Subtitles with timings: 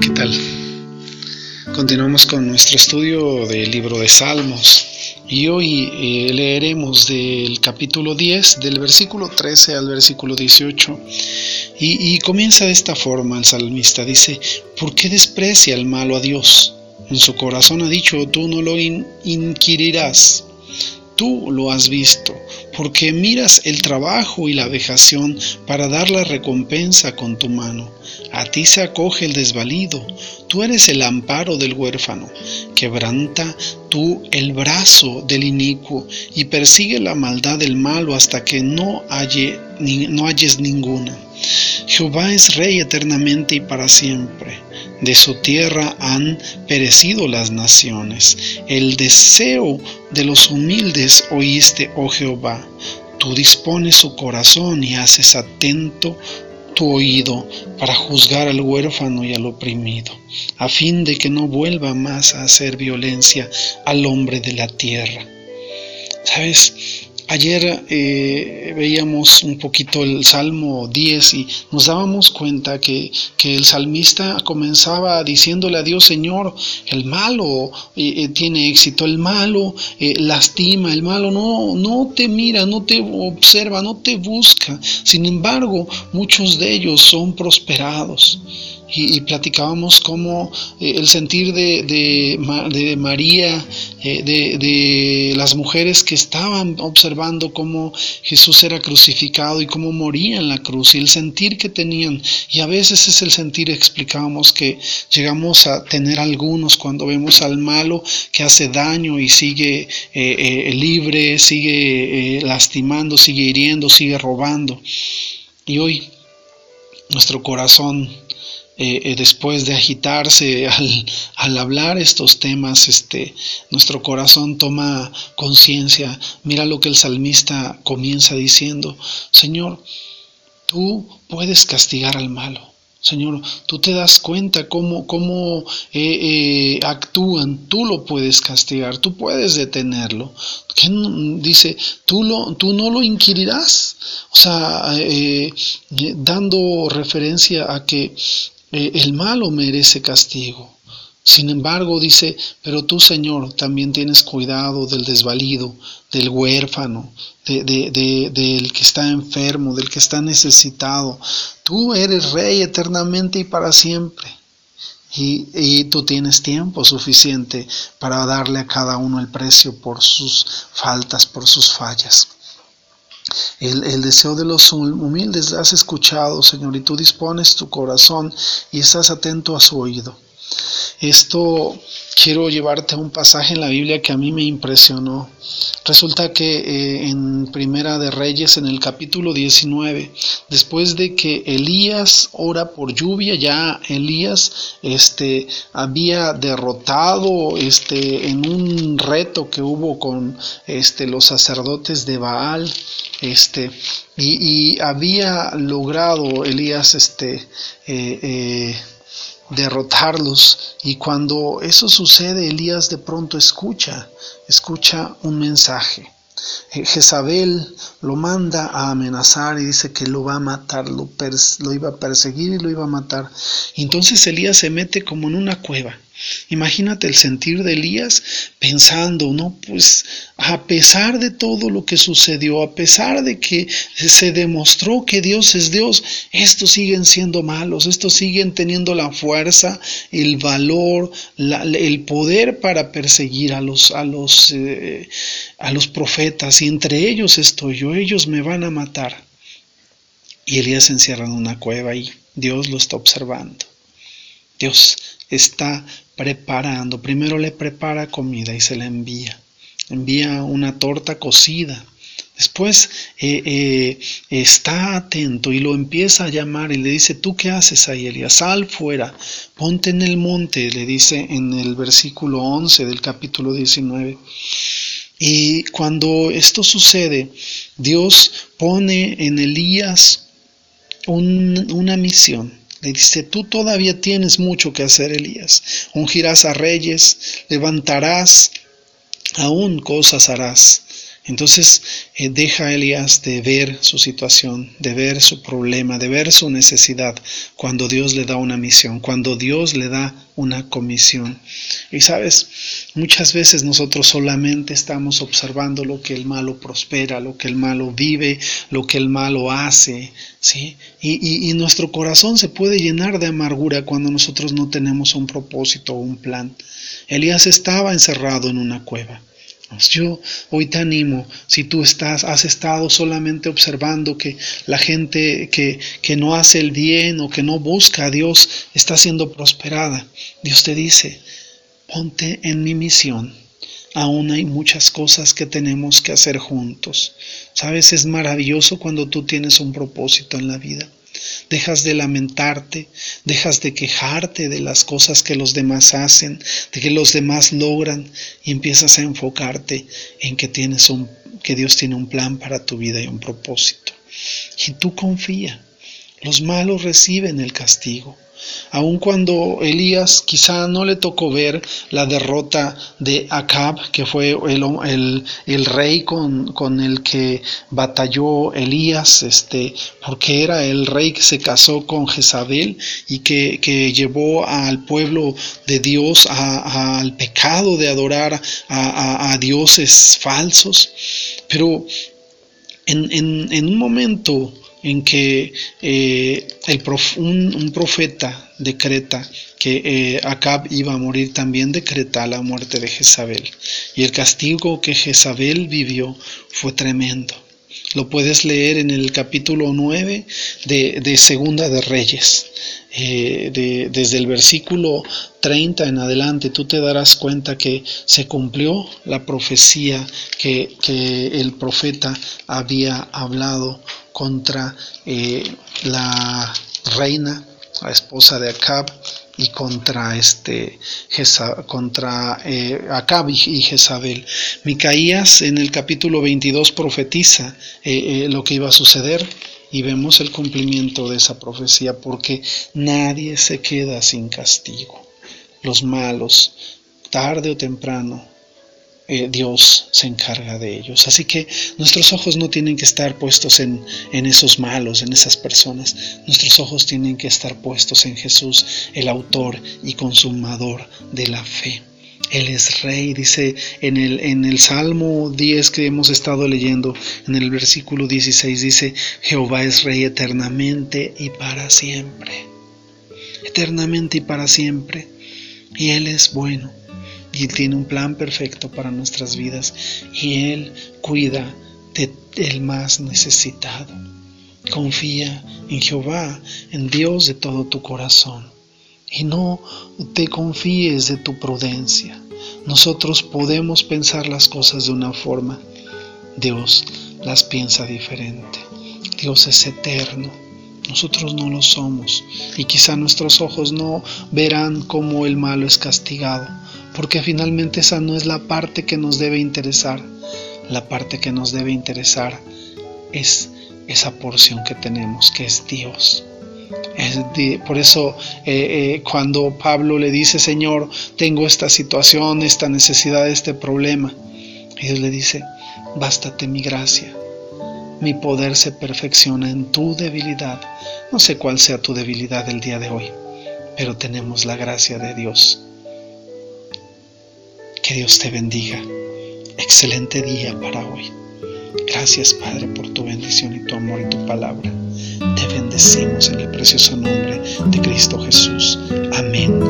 [0.00, 0.32] ¿qué tal?
[1.72, 4.86] Continuamos con nuestro estudio del libro de Salmos
[5.28, 11.00] y hoy eh, leeremos del capítulo 10, del versículo 13 al versículo 18
[11.78, 14.40] y, y comienza de esta forma el salmista, dice,
[14.80, 16.74] ¿por qué desprecia el malo a Dios?
[17.08, 20.44] En su corazón ha dicho, tú no lo inquirirás,
[21.14, 22.34] tú lo has visto,
[22.76, 27.90] porque miras el trabajo y la vejación para dar la recompensa con tu mano.
[28.32, 30.04] A ti se acoge el desvalido,
[30.48, 32.28] tú eres el amparo del huérfano.
[32.74, 33.56] Quebranta
[33.88, 39.58] tú el brazo del inicuo y persigue la maldad del malo hasta que no, halle,
[39.80, 41.16] no halles ninguna.
[41.86, 44.58] Jehová es rey eternamente y para siempre.
[45.00, 48.36] De su tierra han perecido las naciones.
[48.68, 49.78] El deseo
[50.14, 52.66] de los humildes oíste, oh Jehová.
[53.18, 56.16] Tú dispones su corazón y haces atento
[56.74, 60.12] tu oído para juzgar al huérfano y al oprimido,
[60.58, 63.48] a fin de que no vuelva más a hacer violencia
[63.86, 65.26] al hombre de la tierra.
[66.24, 67.03] ¿Sabes?
[67.28, 73.10] Ayer eh, veíamos un poquito el Salmo 10 y nos dábamos cuenta que,
[73.44, 76.54] el salmista comenzaba diciéndole a Dios, Señor,
[76.86, 82.64] el malo eh, eh, tiene éxito, el malo lastima, el malo no, no te mira,
[82.64, 84.78] no te observa, no te busca.
[84.82, 88.40] Sin embargo, muchos de ellos son prosperados
[88.96, 93.64] y, platicábamos cómo eh, el sentir de, de, María,
[94.02, 97.92] eh, de, las mujeres que estaban observando cómo
[98.22, 102.22] Jesús era crucificado y cómo moría en la cruz y el sentir que tenían.
[102.50, 104.78] Y a veces es el sentir, explicábamos que
[105.12, 111.38] llegamos a tener algunos cuando vemos al malo que hace daño y sigue eh, libre,
[111.38, 114.80] sigue lastimando, sigue hiriendo, sigue robando.
[115.66, 116.08] Y hoy
[117.10, 118.08] nuestro corazón
[118.76, 120.66] eh, eh, después de agitarse
[121.36, 123.32] al, hablar estos temas, este,
[123.70, 126.18] nuestro corazón toma conciencia.
[126.42, 128.96] Mira lo que el salmista comienza diciendo,
[129.30, 129.80] Señor,
[130.66, 132.60] tú puedes castigar al malo.
[133.00, 139.54] Señor, tú te das cuenta cómo, cómo eh, actúan, tú lo puedes castigar, tú puedes
[139.54, 140.32] detenerlo.
[140.74, 140.88] ¿Qué
[141.38, 141.76] dice?
[142.06, 143.96] Tú, lo, tú no lo inquirirás.
[144.30, 144.96] O sea,
[146.16, 148.16] dando referencia a que
[148.76, 150.68] eh, el malo merece castigo.
[151.22, 155.74] Sin embargo, dice, pero tú, Señor, también tienes cuidado del desvalido,
[156.10, 157.12] del huérfano,
[157.46, 161.18] del que está enfermo, del que está necesitado.
[161.62, 164.28] Tú eres rey eternamente y para siempre.
[165.16, 167.68] Y, y, tú tienes tiempo suficiente
[168.00, 172.33] para darle a cada uno el precio por sus faltas, por sus fallas.
[173.58, 178.34] El, deseo de los humildes has escuchado, Señor, y tú dispones tu corazón
[178.70, 180.16] y estás atento a su oído.
[181.00, 181.78] Esto
[182.22, 185.28] quiero llevarte a un pasaje en la Biblia que a mí me impresionó.
[185.84, 190.12] Resulta que eh, en Primera de Reyes, en el capítulo 19,
[190.48, 198.98] después de que Elías ora por lluvia, ya Elías este, había derrotado este, en un
[198.98, 202.72] reto que hubo con este, los sacerdotes de Baal,
[203.24, 203.70] este,
[204.16, 207.34] y, había logrado Elías este,
[207.86, 208.76] eh, eh,
[209.50, 214.08] derrotarlos y cuando eso sucede Elías de pronto escucha,
[214.48, 216.10] escucha un mensaje.
[216.70, 221.08] Jezabel lo manda a amenazar y dice que lo va a matar, lo,
[221.60, 223.30] lo iba a perseguir y lo iba a matar.
[223.76, 225.96] Entonces Elías se mete como en una cueva
[226.48, 228.22] Imagínate el sentir de Elías
[228.60, 229.58] pensando, ¿no?
[229.66, 230.04] Pues
[230.36, 233.66] a pesar de todo lo que sucedió, a pesar de que
[233.96, 239.80] se demostró que Dios es Dios, estos siguen siendo malos, estos siguen teniendo la fuerza,
[240.12, 245.08] el valor, el poder para perseguir a los, a los, eh,
[245.58, 249.24] a los profetas, y entre ellos estoy yo, ellos me van a matar.
[250.46, 253.64] Y Elías se encierra en una cueva y Dios lo está observando.
[254.58, 254.96] Dios
[255.34, 255.84] está
[256.16, 257.02] preparando.
[257.02, 259.40] Primero le prepara comida y se la envía.
[259.90, 261.84] Envía una torta cocida.
[262.36, 263.98] Después eh, eh,
[264.28, 268.32] está atento y lo empieza a llamar y le dice, ¿tú qué haces ahí, Elías?
[268.34, 269.16] Sal fuera,
[269.54, 274.18] ponte en el monte, le dice en el versículo 11 del capítulo 19.
[275.20, 277.30] Y cuando esto sucede,
[277.76, 280.26] Dios pone en Elías
[281.06, 285.62] una misión le dice, tú todavía tienes mucho que hacer, Elías.
[285.94, 287.16] Ungirás a reyes,
[287.48, 288.50] levantarás,
[289.36, 290.82] aún cosas harás.
[291.26, 296.30] Entonces eh, deja a Elías de ver su situación, de ver su problema, de ver
[296.30, 297.16] su necesidad
[297.56, 301.40] cuando Dios le da una misión, cuando Dios le da una comisión.
[301.90, 302.48] Y sabes,
[302.94, 307.90] muchas veces nosotros solamente estamos observando lo que el malo prospera, lo que el malo
[307.92, 308.38] vive,
[308.68, 310.76] lo que el malo hace, ¿sí?
[311.00, 315.94] Y, y nuestro corazón se puede llenar de amargura cuando nosotros no tenemos un propósito
[315.94, 316.54] o un plan.
[317.08, 319.22] Elías estaba encerrado en una cueva.
[319.90, 320.20] Yo
[320.50, 326.16] hoy te animo, si tú estás, has estado solamente observando que la gente que, que
[326.16, 330.06] no hace el bien o que no busca a Dios está siendo prosperada,
[330.42, 331.20] Dios te dice,
[331.92, 333.34] ponte en mi misión.
[333.94, 337.14] Aún hay muchas cosas que tenemos que hacer juntos.
[337.54, 340.88] Sabes, es maravilloso cuando tú tienes un propósito en la vida
[341.50, 342.88] dejas de lamentarte,
[343.24, 348.10] dejas de quejarte de las cosas que los demás hacen, de que los demás logran
[348.42, 349.86] y empiezas a enfocarte
[350.20, 351.08] en que tienes un
[351.42, 353.92] que Dios tiene un plan para tu vida y un propósito.
[354.66, 355.62] Y tú confía.
[356.22, 358.16] Los malos reciben el castigo
[358.70, 365.24] aun cuando Elías quizá no le tocó ver la derrota de Acab, que fue el,
[365.46, 369.74] el, rey con, con, el que batalló Elías, este,
[370.04, 372.76] porque era el rey que se casó con Jezabel
[373.08, 375.34] y que, que llevó al pueblo
[375.66, 380.90] de Dios al pecado de adorar a, dioses falsos.
[381.48, 381.84] Pero
[382.86, 384.52] en, en un momento
[384.84, 385.52] en que
[385.82, 386.46] eh,
[387.16, 389.28] un, profeta decreta
[389.58, 393.42] que eh, Acab iba a morir, también decreta la muerte de Jezabel.
[393.96, 396.14] Y el castigo que Jezabel vivió
[396.50, 397.34] fue tremendo.
[397.94, 400.26] Lo puedes leer en el capítulo 9
[400.66, 402.46] de, Segunda de Reyes.
[402.96, 405.02] Eh, desde el versículo
[405.40, 410.06] 30 en adelante, tú te darás cuenta que se cumplió la profecía
[410.38, 412.16] que, que el profeta
[412.46, 413.80] había hablado
[414.14, 414.74] contra
[415.04, 415.42] eh,
[415.82, 416.54] la
[416.96, 417.44] reina,
[417.82, 418.86] la esposa de Acab,
[419.36, 420.78] y contra este
[421.66, 424.24] contra eh, Acab y, Jezabel.
[424.62, 429.26] Micaías en el capítulo 22 profetiza eh, lo que iba a suceder
[429.72, 432.42] y vemos el cumplimiento de esa profecía porque
[432.74, 435.04] nadie se queda sin castigo.
[435.62, 436.52] Los malos,
[437.10, 438.24] tarde o temprano,
[439.06, 441.06] eh, Dios se encarga de ellos.
[441.06, 441.46] Así que
[441.76, 446.20] nuestros ojos no tienen que estar puestos en, en, esos malos, en esas personas.
[446.26, 448.64] Nuestros ojos tienen que estar puestos en Jesús,
[448.94, 451.82] el autor y consumador de la fe.
[452.30, 456.94] Él es rey, dice en el, en el Salmo 10 que hemos estado leyendo,
[457.28, 462.46] en el versículo 16 dice, Jehová es rey eternamente y para siempre.
[463.44, 465.06] Eternamente y para siempre.
[465.76, 466.83] Y Él es bueno
[467.34, 469.74] y tiene un plan perfecto para nuestras vidas
[470.12, 471.52] y Él cuida
[472.36, 473.92] del más necesitado.
[474.70, 476.40] Confía en Jehová,
[476.70, 478.50] en Dios de todo tu corazón
[479.10, 479.60] y no
[480.14, 482.20] te confíes de tu prudencia.
[482.66, 485.58] Nosotros podemos pensar las cosas de una forma,
[486.36, 486.84] Dios
[487.22, 488.58] las piensa diferente.
[489.20, 490.30] Dios es eterno,
[490.88, 492.24] nosotros no lo somos
[492.56, 496.46] y quizá nuestros ojos no verán cómo el malo es castigado,
[496.94, 500.02] porque finalmente esa no es la parte que nos debe interesar.
[500.70, 502.40] La parte que nos debe interesar
[503.12, 503.50] es
[503.86, 506.24] esa porción que tenemos, que es Dios.
[507.66, 513.52] por eso eh, eh, cuando Pablo le dice, Señor, tengo esta situación, esta necesidad, este
[513.52, 514.14] problema,
[514.80, 515.42] Dios le dice,
[515.96, 517.14] bástate mi gracia.
[518.00, 520.60] Mi poder se perfecciona en tu debilidad.
[521.12, 523.10] No sé cuál sea tu debilidad el día de hoy,
[523.76, 525.60] pero tenemos la gracia de Dios
[527.82, 528.80] que Dios te bendiga.
[529.58, 531.12] Excelente día para hoy.
[531.86, 534.72] Gracias Padre por tu bendición y tu amor y tu palabra.
[535.36, 538.78] Te bendecimos en el precioso nombre de Cristo Jesús.
[539.12, 539.60] Amén